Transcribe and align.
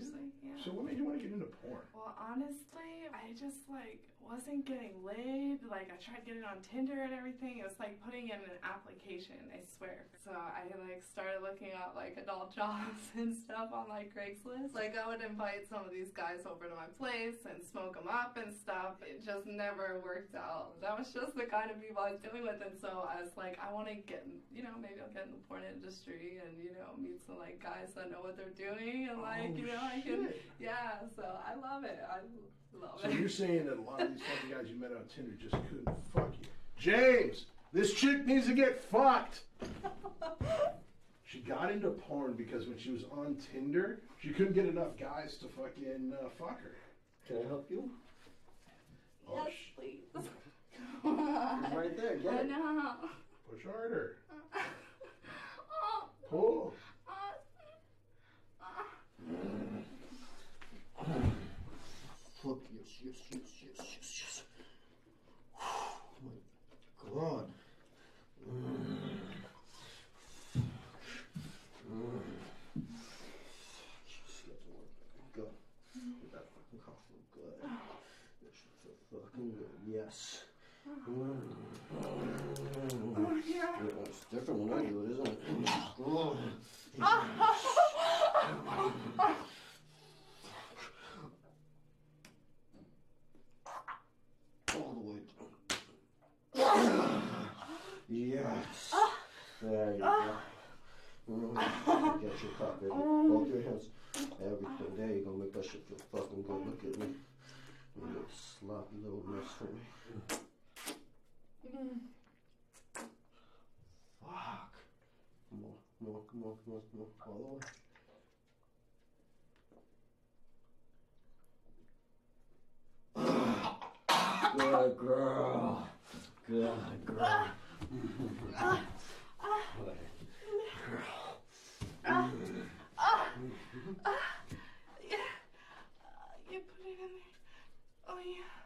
actually. 0.00 0.32
Yeah. 0.42 0.56
Mm-hmm. 0.56 0.62
So 0.64 0.72
what 0.72 0.84
made 0.88 0.96
you 0.98 1.04
want 1.04 1.20
to 1.20 1.22
get 1.22 1.32
into 1.32 1.48
porn? 1.60 1.84
Well, 1.94 2.16
honestly, 2.16 3.08
I 3.12 3.32
just 3.36 3.68
like 3.68 4.00
wasn't 4.20 4.64
getting 4.64 4.94
laid. 5.02 5.58
Like 5.66 5.90
I 5.90 5.96
tried 5.98 6.24
getting 6.24 6.44
on 6.44 6.62
Tinder 6.62 7.02
and 7.02 7.12
everything. 7.12 7.58
It 7.58 7.66
was 7.66 7.76
like 7.80 7.98
putting 8.04 8.28
in 8.30 8.40
an 8.40 8.60
application. 8.62 9.40
I 9.50 9.64
swear. 9.76 10.06
So 10.22 10.30
I 10.30 10.68
like 10.86 11.02
started 11.02 11.42
looking 11.42 11.72
at 11.74 11.96
like 11.96 12.16
adult 12.20 12.54
jobs 12.58 13.10
and 13.16 13.34
stuff 13.34 13.72
on 13.72 13.88
like 13.88 14.12
Craigslist. 14.14 14.72
Like 14.74 14.94
I 14.96 15.08
would 15.08 15.20
invite 15.24 15.68
some 15.68 15.84
of 15.84 15.92
these 15.92 16.12
guys 16.12 16.46
over 16.46 16.68
to 16.68 16.76
my 16.76 16.88
place 17.00 17.42
and 17.48 17.58
smoke 17.64 17.96
them 17.96 18.08
up 18.08 18.36
and 18.36 18.54
stuff. 18.54 19.00
It 19.02 19.24
just 19.24 19.46
never 19.46 20.00
worked 20.04 20.36
out. 20.36 20.80
That 20.80 20.96
was 20.96 21.12
just 21.12 21.34
the 21.34 21.48
kind 21.48 21.70
of 21.70 21.80
people 21.80 22.00
I 22.04 22.12
was 22.14 22.20
dealing 22.20 22.44
with. 22.44 22.60
And 22.62 22.76
so 22.78 23.08
I 23.08 23.20
was 23.20 23.34
like, 23.36 23.58
I 23.58 23.72
want 23.72 23.88
to 23.88 23.96
get, 23.96 24.28
in, 24.28 24.38
you 24.54 24.62
know, 24.62 24.76
maybe 24.78 25.00
I'll 25.02 25.12
get 25.12 25.26
in 25.26 25.32
the 25.32 25.42
porn 25.48 25.64
industry 25.66 26.38
and 26.44 26.54
you 26.60 26.72
know 26.72 26.94
meet 27.00 27.24
some 27.26 27.38
like 27.38 27.62
guys 27.62 27.92
that 27.96 28.10
know 28.10 28.20
what 28.20 28.36
they're 28.36 28.54
doing 28.54 29.08
and 29.10 29.20
like 29.20 29.50
Oh, 29.52 29.56
you 29.56 29.66
know 29.66 29.89
I 29.96 30.00
can, 30.00 30.28
yeah. 30.58 30.92
So 31.16 31.22
I 31.24 31.54
love 31.54 31.84
it. 31.84 31.98
I 32.10 32.18
love 32.78 33.00
So 33.02 33.08
it. 33.08 33.14
you're 33.18 33.28
saying 33.28 33.66
that 33.66 33.78
a 33.78 33.82
lot 33.82 34.00
of 34.02 34.08
these 34.12 34.22
fucking 34.22 34.50
guys 34.56 34.70
you 34.70 34.80
met 34.80 34.90
on 34.92 35.04
Tinder 35.14 35.32
just 35.40 35.52
couldn't 35.68 35.88
fuck 36.14 36.32
you? 36.40 36.46
James, 36.78 37.46
this 37.72 37.92
chick 37.94 38.26
needs 38.26 38.46
to 38.46 38.54
get 38.54 38.82
fucked. 38.84 39.40
She 41.24 41.38
got 41.38 41.70
into 41.70 41.90
porn 41.90 42.32
because 42.32 42.66
when 42.66 42.76
she 42.76 42.90
was 42.90 43.04
on 43.12 43.36
Tinder, 43.52 44.00
she 44.20 44.30
couldn't 44.30 44.52
get 44.52 44.66
enough 44.66 44.98
guys 44.98 45.36
to 45.36 45.46
fucking 45.46 46.12
uh, 46.20 46.28
fuck 46.36 46.60
her. 46.60 46.74
Can 47.24 47.36
I 47.44 47.46
help 47.46 47.70
you? 47.70 47.88
Oh, 49.28 49.36
yes, 49.46 49.52
sh- 49.54 49.72
please. 49.78 50.24
Right 51.04 51.96
there. 51.96 52.16
Get 52.16 52.32
I 52.34 52.40
it. 52.40 52.48
know. 52.48 52.94
Push 53.48 53.62
harder. 53.64 54.16
Oh, 55.70 56.08
Pull. 56.28 56.74
oh, 61.00 61.04
Fuck 62.42 62.58
yes, 62.74 62.88
yes, 63.04 63.16
yes, 63.30 63.40
yes, 63.62 63.76
yes, 63.78 64.20
yes. 64.20 64.42
Oh 65.60 66.00
my 66.24 67.10
god. 67.14 67.46
Mm. 68.48 68.96
Mm. 71.90 72.22
Yes, 74.06 74.42
get 74.46 74.58
to 74.62 74.70
work. 74.70 74.90
Go. 75.36 75.42
Get 75.94 76.30
that 76.32 76.46
fucking 76.54 76.80
coffee 76.86 77.22
good. 77.34 77.58
That 77.62 78.52
shit's 78.54 78.78
so 79.10 79.18
fucking 79.18 79.50
good. 79.58 79.99
Yes. 80.10 80.42
Oh, 81.08 81.38
yeah. 83.46 83.54
Yeah, 83.54 84.04
it's 84.04 84.20
different 84.24 84.58
when 84.60 84.72
I 84.76 84.82
do 84.82 84.94
it, 85.04 85.10
isn't 85.12 85.28
it? 85.28 85.38
Oh. 86.04 86.36
All 94.74 94.92
the 94.94 95.00
way 95.12 95.20
down. 96.56 97.22
Yes. 98.08 98.94
There 99.62 99.92
you 99.94 100.00
go. 100.00 100.08
Get 102.20 102.42
your 102.42 102.52
cup, 102.58 102.80
baby. 102.80 102.90
Both 102.90 103.48
your 103.48 103.62
hands. 103.62 103.86
Everything. 104.44 104.92
There 104.96 105.10
you 105.10 105.22
go. 105.24 105.30
Make 105.34 105.52
that 105.52 105.64
shit 105.64 105.82
feel 105.86 105.98
fucking 106.10 106.42
good. 106.42 106.66
Look 106.66 106.82
at 106.82 106.98
me. 106.98 107.06
You 107.96 108.02
little 108.06 108.28
sloppy 108.28 108.96
little 109.02 109.24
mess 109.26 109.50
for 109.58 109.64
me. 109.64 109.82
Fuck. 114.20 114.72
On, 115.52 115.74
come 116.00 116.14
on, 116.14 116.20
come 116.30 116.42
on. 116.44 116.54
All 117.26 117.34
the 117.36 117.42
way. 117.50 117.60
Good 124.56 124.96
girl. 124.98 125.88
Good 126.48 127.06
girl. 127.06 127.46
Good 127.90 128.16
girl. 130.86 131.18
Yeah. 135.08 135.30
Uh, 136.02 136.34
you 136.50 136.58
put 136.60 136.84
it 136.84 136.98
in 136.98 136.98
there. 136.98 137.34
Oh, 138.08 138.18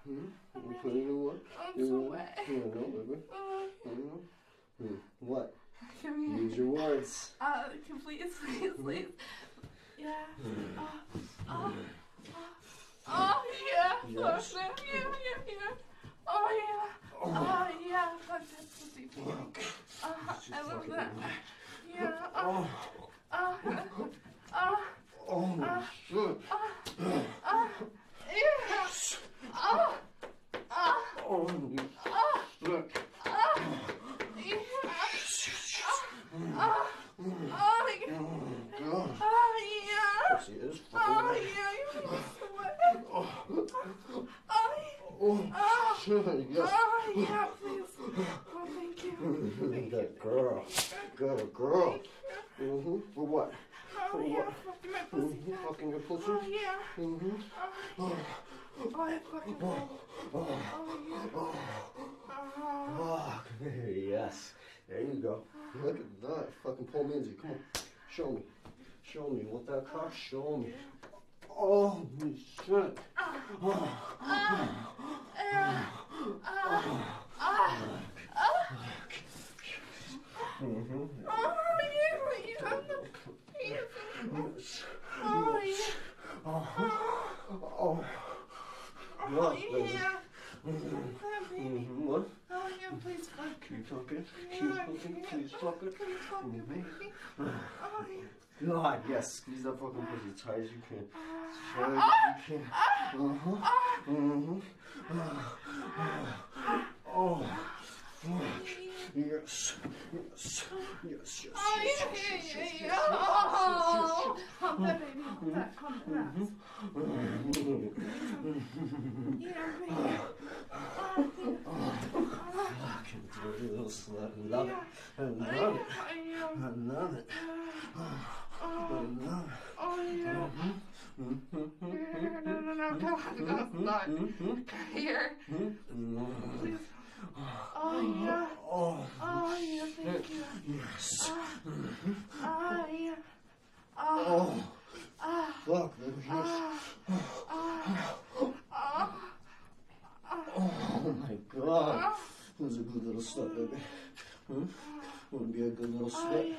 yeah. 0.07 0.13
Hmm? 0.13 0.27
You 0.55 0.75
it 0.93 0.97
in 1.09 1.23
what? 1.25 1.37
I'm 1.61 1.81
You 1.81 1.87
so 1.89 1.95
want- 1.95 2.11
wet. 2.11 2.39
You 2.49 2.55
want 2.59 2.73
to 2.73 2.79
know, 2.79 2.87
baby? 3.05 3.21
Oh, 3.35 3.69
Hmm? 3.85 4.85
Hmm. 4.87 4.95
What? 5.21 5.55
Use 6.03 6.57
your 6.57 6.67
words. 6.67 7.31
Uh, 7.41 7.65
please, 8.05 8.33
please, 8.45 8.73
please. 8.81 9.07
Yeah. 9.99 10.27
Oh, 10.79 11.01
oh, 11.49 11.73
oh, 12.29 12.49
oh 13.09 13.43
yeah. 13.73 13.93
Yes. 14.09 14.55
Oh, 14.57 14.61
yeah, 14.61 15.01
yeah, 15.01 15.41
yeah. 15.47 15.75
Oh, 16.27 16.49
yeah. 16.61 16.89
Oh, 17.25 17.69
yeah. 17.89 18.09
Fuck 18.27 18.41
that 18.41 18.67
pussy 18.79 19.05
feeling. 19.07 19.55
Uh, 20.03 20.09
I 20.53 20.63
love 20.63 20.87
that. 20.91 21.09
Yeah. 21.95 22.13
Oh, 22.35 22.69
Oh, 23.33 23.57
oh, 24.55 24.79
oh, 25.29 25.49
oh, 25.57 25.89
shit. 26.09 26.19
oh, 26.19 26.71
yeah. 26.93 28.53
Oh, 29.57 29.99
Oh, 31.27 31.49
you 31.59 31.79
shit. 32.67 32.85
yeah. 36.37 36.75
Oh, 37.57 37.89
yeah. 38.01 38.19
God. 38.91 39.11
Oh, 39.21 39.53
yeah. 39.87 40.37
Pussy 40.37 40.53
is 40.53 40.81
Oh, 40.93 40.99
fucking 40.99 41.43
yeah. 41.55 41.71
You 41.73 41.85
make 41.95 42.11
me 42.11 42.19
sweat. 42.39 42.77
Oh, 43.13 43.27
yeah. 43.51 44.21
Oh, 45.21 45.37
shit. 45.41 45.94
Yes. 46.07 46.19
Oh, 46.59 47.13
yeah, 47.17 47.47
please. 47.63 47.83
Oh, 47.99 48.67
thank 48.77 49.05
you. 49.05 49.89
Good 49.91 50.19
girl. 50.21 50.65
Good 51.17 51.55
girl. 51.55 51.99
Mm-hmm. 52.61 52.97
For 53.15 53.27
what? 53.27 53.53
Oh, 54.13 54.21
yeah, 54.21 54.51
fucking 54.67 54.93
my 54.93 54.99
pussy. 55.11 55.35
Mm-hmm. 55.35 55.67
Fucking 55.67 55.89
your 55.89 55.99
pussy? 56.01 56.25
Oh, 56.29 56.43
yeah. 56.47 57.03
Mm-hmm. 57.03 57.31
Oh, 57.99 58.17
I 59.01 59.19
fucking 59.33 59.57
Oh, 59.63 59.89
yeah. 60.35 61.27
Oh, 61.35 61.55
Fuck. 62.99 63.47
Yes. 63.95 64.53
There 64.89 65.01
you 65.01 65.15
go. 65.23 65.43
Look 65.83 65.97
at 65.97 66.23
that. 66.23 66.49
Fucking 66.63 66.85
Paul 66.87 67.05
Minzy. 67.07 67.41
Come 67.41 67.53
on. 67.53 67.59
Show 68.11 68.31
me. 68.31 68.43
Show 69.03 69.29
me. 69.31 69.47
Want 69.47 69.67
that 69.69 69.91
cock? 69.91 70.13
Show 70.15 70.59
me. 70.59 70.75
Oh, 71.57 72.07
shit. 72.67 72.99
oh, 73.63 73.94
yeah. 80.61 80.69
You 82.47 82.57
have 82.65 82.83
the 82.89 82.97
penis. 83.59 84.85
Oh, 85.23 85.61
yeah. 85.65 85.75
Oh. 86.47 88.05
Oh, 89.27 89.51
baby? 89.55 89.91
yeah. 89.93 90.19
Oh, 90.67 90.71
baby. 90.71 91.63
Mhm. 91.63 91.97
What? 92.05 92.29
Oh, 92.51 92.69
yeah, 92.81 92.91
please 93.03 93.27
fuck. 93.29 93.61
Keep 93.69 93.87
fucking. 93.87 94.25
Keep 94.53 94.63
Yeah, 94.63 94.69
fucking. 94.75 95.17
yeah. 95.21 95.29
Please 95.31 95.53
fucking. 95.53 95.93
Please 95.93 96.23
fuck 96.31 96.45
me, 96.47 96.59
baby. 96.69 97.13
Oh, 97.41 97.47
yeah. 98.11 98.67
God, 98.69 99.01
yes. 99.09 99.33
Squeeze 99.35 99.63
that 99.65 99.79
fucking 99.81 100.07
pussy 100.07 100.31
as 100.35 100.41
tight 100.41 100.61
as 100.61 100.71
you 100.71 100.83
can. 100.89 101.05
As 101.15 101.57
tight 101.75 101.95
as 102.37 102.49
you 102.49 102.57
can. 102.59 102.65
Uh-huh. 103.21 103.71
Mm-hmm. 104.09 104.59
Oh. 107.17 107.43
Fuck. 108.23 108.84
Yes. 109.17 109.75
Yes. 110.13 110.65
Yes. 111.09 111.45
Yes. 111.45 111.47
Oh, 111.55 111.81
yes, 111.85 112.01
yeah, 112.05 112.11
yes, 112.15 112.45
yes, 112.45 112.55
yeah, 112.55 112.63
yes, 112.63 112.81
yeah. 112.81 112.99
Oh, 113.11 114.37
hump 114.59 114.81
that, 114.83 114.99
baby. 115.01 115.23
Hump 115.25 115.55
that, 115.55 115.71
hump 115.77 116.03
that. 116.09 116.27
Yeah, 119.39 119.71
baby. 119.79 120.19
Fucking 122.83 123.25
dirty 123.45 123.69
little 123.69 123.87
slut. 123.87 124.33
Love 124.51 124.69
it. 124.69 124.75
I 125.17 125.23
love 125.23 125.77
it. 125.77 125.83
Oh, 125.91 126.15
yeah. 126.27 126.49
I 126.57 126.69
love 126.75 127.15
it. 127.15 127.27
I 127.97 128.69
love 128.91 129.45
it. 129.45 129.59
Oh, 129.81 129.97
yeah. 130.03 130.49
No, 132.45 132.61
no, 132.61 132.73
no, 132.75 132.87
come 132.99 133.15
on, 133.15 133.21
no, 133.47 133.55
not. 133.81 134.07
Come 134.07 134.87
here. 134.93 135.37
Please. 136.61 136.79
Oh, 137.77 138.01
yeah. 138.25 138.47
Oh, 138.71 138.99
Oh, 139.21 139.57
yeah, 139.61 139.87
yes. 140.69 141.33
Oh, 142.43 142.87
yeah. 142.93 143.15
Oh. 143.99 144.65
Fuck, 145.67 145.99
baby. 146.01 146.13
Yes. 146.27 146.49
Oh 150.57 151.15
my 151.21 151.37
god. 151.49 152.15
Who's 152.59 152.77
a 152.77 152.81
good 152.81 153.07
little 153.07 153.23
slut, 153.23 153.51
baby? 153.57 153.83
Hmm? 154.47 154.65
Wanna 155.31 155.47
be 155.47 155.63
a 155.63 155.71
good 155.71 155.91
little 155.93 156.11
slut? 156.11 156.55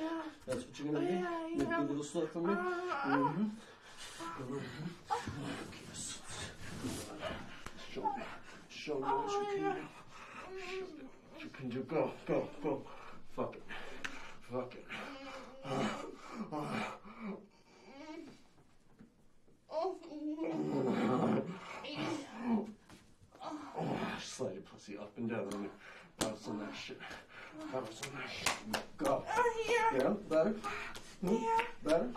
That's 0.46 0.64
what 0.64 0.78
you're 0.78 0.92
gonna 0.92 1.06
be? 1.06 1.12
Yeah, 1.14 1.28
Be 1.56 1.62
a 1.62 1.66
good 1.66 1.88
little 1.88 2.04
slut 2.04 2.28
for 2.30 2.40
me? 2.40 2.54
Mm-hmm. 2.54 3.44
Show 7.92 8.02
me. 8.02 8.22
Show 8.68 8.94
me 8.94 9.00
what 9.00 9.30
you 9.32 9.46
can 9.46 9.62
do. 9.62 9.80
Show 10.42 10.50
me 10.50 10.82
what 11.32 11.42
you 11.42 11.48
can 11.48 11.68
do. 11.68 11.80
Go, 11.82 12.10
go, 12.26 12.48
go. 12.62 12.82
Fuck 13.34 13.56
it. 13.56 13.62
Fuck 14.52 14.74
it. 14.74 14.84
Slide 24.22 24.54
your 24.54 24.62
pussy 24.62 24.96
up 24.98 25.12
and 25.16 25.30
down. 25.30 25.48
Let 25.50 25.60
me 25.60 25.68
bounce 26.18 26.46
on 26.48 26.58
that 26.60 26.74
shit. 26.74 26.98
Bounce 27.72 28.00
on 28.02 28.10
that 28.14 28.30
shit. 28.30 28.50
Go. 28.98 29.24
Yeah, 29.94 30.14
better? 30.28 30.54
Hmm? 31.24 31.36
Better? 31.84 32.08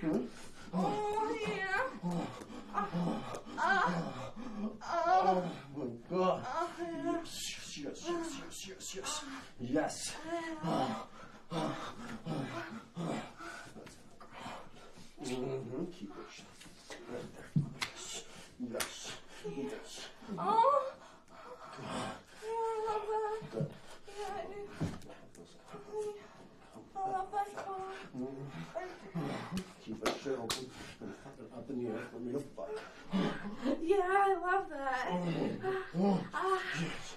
Hmm? 0.00 0.20
Oh 0.74 1.36
yeah. 1.46 1.82
Uh, 2.74 2.86
oh 4.82 5.44
my 5.76 5.84
god. 6.10 6.46
Yes, 7.04 7.34
yes, 7.82 7.98
yes, 8.08 8.28
yes, 8.68 8.68
yes, 8.68 8.94
yes. 8.96 9.12
Yes. 9.60 9.96
Mm-hmm. 15.22 15.84
Keep 15.92 16.10
it 16.10 16.16
shut. 16.34 16.46
Right 17.12 17.28
there. 17.34 17.50
Yes. 17.92 18.24
Yes. 18.60 19.12
Yes. 19.56 19.90
Good. 23.52 23.70
Keep 29.84 30.08
it 30.08 30.14
shut 30.22 30.38
open 30.38 30.66
and 31.00 31.12
fuck 31.66 31.70
it 31.70 31.70
up 31.70 31.70
in 31.70 31.84
the 31.84 31.90
air 31.90 32.04
for 32.12 32.18
me 32.20 32.32
to 32.32 32.40
fuck. 32.56 32.70
Yeah, 33.82 33.96
I 34.02 34.34
love 34.34 34.68
that. 34.70 35.08
Oh, 35.96 36.20
yes, 36.80 37.16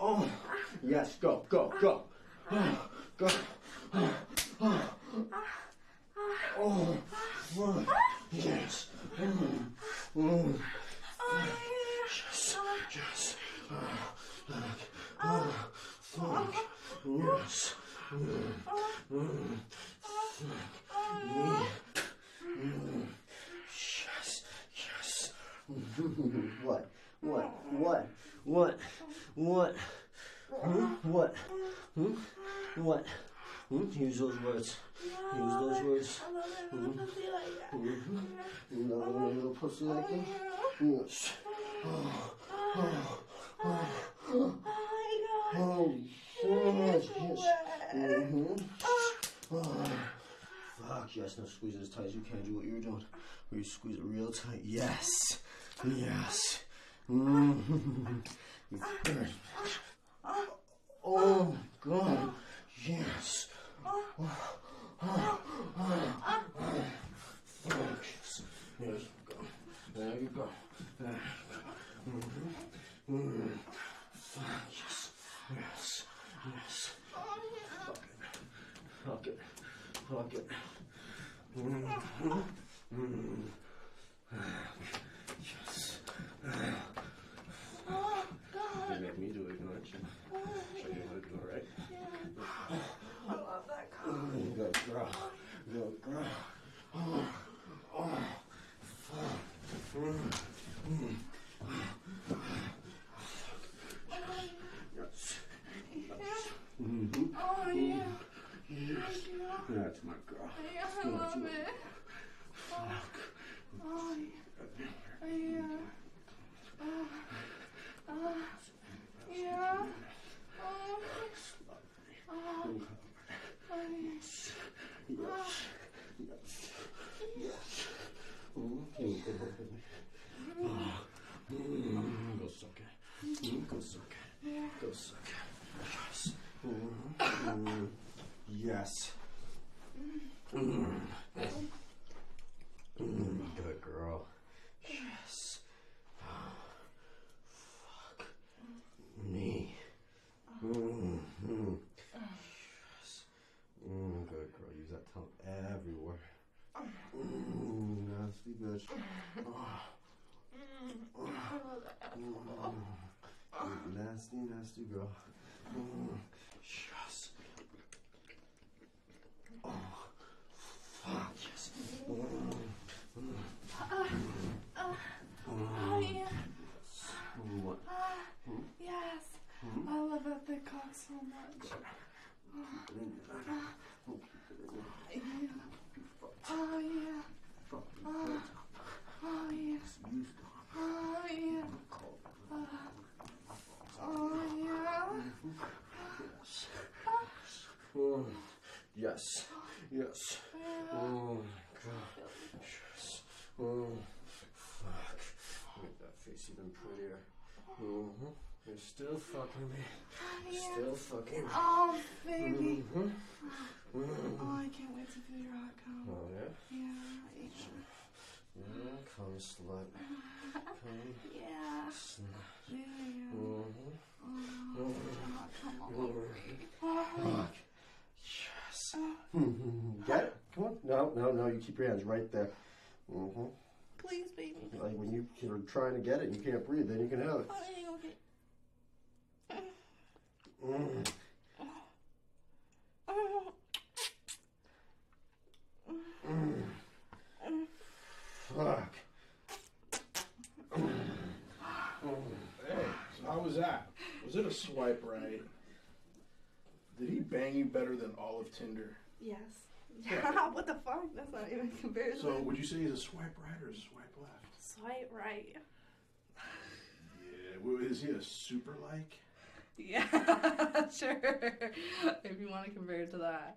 Oh, 0.00 0.28
yes, 0.82 1.16
go, 1.20 1.44
go, 1.48 1.72
go. 1.80 2.02
Go. 3.16 3.28
Oh. 6.58 6.96
Yes. 8.32 8.86
Mm. 10.16 10.58
Yes. 12.06 12.56
Yes. 12.94 13.36
Oh, 15.22 15.68
fuck. 16.00 16.54
Yes. 17.04 17.74
Mm. 18.12 18.52
Mm. 19.12 19.56
Fuck 20.02 21.24
me. 21.24 21.40
Mm. 22.60 23.06
Yes. 23.74 24.42
Yes. 24.74 25.32
What? 26.64 26.90
What? 27.20 27.44
What? 27.70 28.08
What? 28.44 28.78
What? 29.34 29.76
Hmm? 30.62 30.86
What? 31.12 31.34
Hmm? 31.94 32.14
What? 32.76 33.04
Hmm? 33.68 33.90
Use 33.92 34.18
those 34.18 34.40
words. 34.40 34.76
Use 35.36 35.52
those 35.52 35.82
words. 35.82 36.20
You 38.72 38.84
know 38.84 39.02
a 39.02 39.28
little 39.34 39.50
pussy 39.50 39.84
like 39.84 40.10
me? 40.10 40.24
Yes. 40.80 41.32
Oh, 41.84 42.34
oh, 42.76 43.18
oh, 43.64 44.54
oh, 45.56 45.94
yes, 46.44 47.08
yes. 47.16 47.40
Mm-hmm. 47.94 48.54
Oh, 49.52 49.90
fuck, 50.88 51.16
yes, 51.16 51.36
now 51.38 51.44
squeeze 51.44 51.74
it 51.74 51.82
as 51.82 51.88
tight 51.90 52.06
as 52.06 52.14
you 52.14 52.22
can. 52.22 52.42
Do 52.42 52.56
what 52.56 52.64
you 52.64 52.74
were 52.74 52.80
doing. 52.80 53.04
Where 53.50 53.58
you 53.58 53.64
squeeze 53.64 53.98
it 53.98 54.04
real 54.04 54.30
tight. 54.30 54.62
Yes. 54.64 55.38
Yes. 55.84 56.62
Mm-hmm. 57.10 58.18
Oh, 61.04 61.56
God. 61.80 62.32
Yes. 62.86 63.46
Fuck, 67.68 68.02
yes. 68.02 68.42
Yes, 68.80 69.02
go. 69.26 69.34
There 69.96 70.16
you 70.20 70.28
go. 70.34 70.48
There 70.98 71.10
you 71.10 71.16
go. 71.50 71.58
Mm-hmm. 72.10 73.14
Mm. 73.16 73.50
Fuck, 74.14 74.70
yes. 74.70 75.10
Yes. 75.56 76.04
Yes. 76.46 76.76
It. 79.26 79.38
Fuck 80.08 80.34
it. 80.34 80.46
Mm-hmm. 81.58 82.40
Mm. 82.94 83.42
Yes. 85.42 85.98
You 88.88 89.00
make 89.00 89.18
me 89.18 89.26
do 89.28 89.40
it, 89.48 89.58
don't 89.60 89.86
you? 89.86 89.98
Show 90.80 90.88
you 90.88 91.02
how 91.08 91.14
to 91.14 91.20
do 91.20 91.34
it, 91.34 91.44
right? 91.52 91.66
I 93.28 93.32
love 93.32 93.66
that 93.68 93.86
color. 93.90 94.18
Good 94.56 94.74
girl. 94.90 95.08
Good 95.72 96.02
girl. 96.02 96.24
Oh, 96.94 97.28
oh, 97.96 98.18
fuck. 98.82 99.38
Mm, 99.96 100.30
mm. 100.88 101.16
Yes. 104.96 105.38
Yes. 105.94 106.48
Mhm. 106.82 107.28
Oh, 107.36 107.70
yeah. 107.70 108.06
Yes. 108.68 109.28
That's 109.68 110.00
my 110.04 110.12
girl. 110.26 110.50
Yeah, 110.74 110.86
I 111.04 111.08
love 111.08 111.44
it. 111.46 111.68
Oh, 113.82 114.16
yeah. 114.18 115.26
Yeah. 115.26 115.76
Oh, 116.82 117.06
oh, 118.08 118.34
yeah. 119.30 119.86
Oh, 120.62 120.98
oh, 122.28 122.80
oh, 123.70 123.86
yeah. 123.90 124.10
Yes. 124.10 124.52
Yes. 126.18 126.70
Yes. 127.36 127.86
Mm, 128.58 128.84
can 128.96 129.06
you 129.08 129.22
go 129.24 129.30
look 129.32 129.54
at 129.58 129.60
me? 129.60 129.78
Oh, 130.64 131.52
mm, 131.52 132.38
go 132.38 132.46
suck 132.48 132.78
it. 132.78 133.26
Mm, 133.26 133.68
go 133.68 133.80
suck 133.80 134.12
Yes. 134.90 136.32
Mm, 136.66 137.14
mm, 137.20 137.88
yes. 138.48 139.12
Mm. 140.52 140.84
Mm, 143.00 143.38
good 143.56 143.80
girl. 143.82 144.26
Yes. 144.82 145.60
Fuck 147.54 148.26
me. 149.30 149.76
Mm, 150.64 151.18
mm. 151.46 151.76
Yes. 152.12 153.22
Mm, 153.88 154.26
good 154.26 154.52
girl. 154.52 154.72
Use 154.76 154.90
that 154.90 155.06
tongue 155.14 155.30
everywhere. 155.72 156.18
Mm, 157.16 158.08
nasty 158.08 158.50
bitch. 158.60 158.86
Oh. 159.46 159.82
Mm, 162.18 163.09
nasty, 163.94 164.36
nasty 164.48 164.82
girl. 164.92 165.10
Mm, 165.76 166.18
yes. 166.62 167.30
Oh, 169.64 169.70
fuck 171.02 171.32
yes. 171.44 171.70
Uh, 172.08 172.12
uh, 173.80 174.04
mm, 174.76 174.94
mm, 175.48 175.68
Oh, 175.82 175.98
yeah. 176.00 176.36
what? 177.62 177.78
Yes. 178.80 179.24
I 179.88 179.98
love 179.98 180.24
that 180.24 180.46
thick 180.46 180.64
cock 180.64 180.90
so 180.92 181.14
much. 181.14 181.72
Oh, 182.54 182.66
Yeah. 185.12 185.22
Oh, 186.50 186.78
yeah. 186.78 187.22
Oh, 187.72 188.40
oh, 189.24 189.50
yeah. 189.50 189.78
Oh, 190.76 191.26
yeah. 191.30 191.64
Oh, 194.02 194.40
yeah. 194.56 195.08
Mm, 197.96 198.24
yes. 198.96 199.46
Yes. 199.90 200.38
Oh, 200.92 201.38
my 201.38 201.80
God. 201.84 202.30
Yes. 202.60 203.22
Oh, 203.60 203.86
fuck. 204.54 205.18
Make 205.82 205.98
that 206.00 206.14
face 206.24 206.50
even 206.52 206.70
prettier. 206.70 207.18
Mm-hmm. 207.82 208.26
You're 208.66 208.76
still 208.78 209.16
fucking 209.16 209.68
me. 209.70 210.56
Still 210.58 210.94
fucking 210.94 211.44
me. 211.44 211.50
Oh, 211.54 211.96
baby. 212.26 212.84
Mm-hmm. 212.94 213.08
Oh. 213.92 214.56
I 214.56 214.68
can't 214.76 214.94
wait 214.96 215.08
to 215.08 215.18
feel 215.26 215.38
your 215.40 215.50
hot 215.52 215.74
come. 215.84 216.06
Oh, 216.08 216.28
yeah? 216.32 216.50
Yeah. 216.70 217.48
Yeah, 218.56 218.96
come 219.16 219.34
slut. 219.38 219.88
Come 220.54 221.14
Yeah. 221.34 221.90
slut. 221.90 222.46
Yeah. 222.68 222.78
yeah. 222.78 223.34
Mm-hmm. 223.34 223.92
Oh, 224.78 224.94
hot 225.34 225.50
come 225.60 225.80
all 225.82 226.04
over 226.04 226.20
me. 226.20 226.68
Oh, 226.82 227.06
Fuck. 227.16 227.54
Yes. 228.22 228.96
Get 230.06 230.24
it? 230.24 230.36
Come 230.54 230.64
on. 230.64 230.76
No, 230.84 231.12
No, 231.16 231.32
no, 231.32 231.32
no. 231.32 231.46
You 231.60 231.66
keep 231.66 231.78
your 231.78 231.88
hands 231.88 232.04
right 232.04 232.32
there. 232.32 232.48
Mm-hmm. 233.14 233.44
Please, 233.98 234.30
baby. 234.34 234.54
Like 234.72 234.94
when 234.94 235.12
you 235.12 235.26
are 235.50 235.58
trying 235.70 235.92
to 235.92 236.00
get 236.00 236.20
it, 236.20 236.28
and 236.28 236.36
you 236.36 236.42
can't 236.42 236.66
breathe. 236.66 236.88
Then 236.88 237.00
you 237.00 237.08
can 237.08 237.20
have 237.20 237.40
it. 237.40 237.50
Okay, 237.50 237.86
okay. 237.94 238.14
Mm. 240.64 241.06
Mm. 246.30 247.66
Fuck. 248.56 248.94
Hey, 252.66 252.86
so 253.18 253.26
how 253.26 253.38
was 253.40 253.56
that? 253.56 253.90
Was 254.24 254.36
it 254.36 254.46
a 254.46 254.50
swipe 254.50 255.02
right? 255.04 255.42
Did 256.98 257.08
he 257.10 257.20
bang 257.20 257.54
you 257.54 257.66
better 257.66 257.96
than 257.96 258.12
all 258.18 258.40
of 258.40 258.56
Tinder? 258.56 258.96
Yes. 259.20 259.69
Yeah, 259.98 260.48
what 260.52 260.66
the 260.66 260.74
fuck? 260.84 261.04
That's 261.14 261.32
not 261.32 261.50
even 261.52 261.70
comparison. 261.80 262.20
So 262.22 262.40
would 262.40 262.56
you 262.56 262.64
say 262.64 262.78
he's 262.78 262.90
a 262.92 262.96
swipe 262.96 263.36
right 263.42 263.60
or 263.62 263.70
a 263.70 263.74
swipe 263.76 264.14
left? 264.20 264.46
Swipe 264.58 265.10
right. 265.12 265.46
Yeah. 265.54 265.60
well, 267.62 267.82
Is 267.82 268.02
he 268.02 268.10
a 268.10 268.22
super 268.22 268.76
like? 268.90 269.18
Yeah, 269.82 270.04
sure. 270.94 271.18
if 272.22 272.38
you 272.38 272.50
want 272.50 272.66
to 272.66 272.70
compare 272.70 273.00
it 273.00 273.10
to 273.12 273.18
that. 273.18 273.56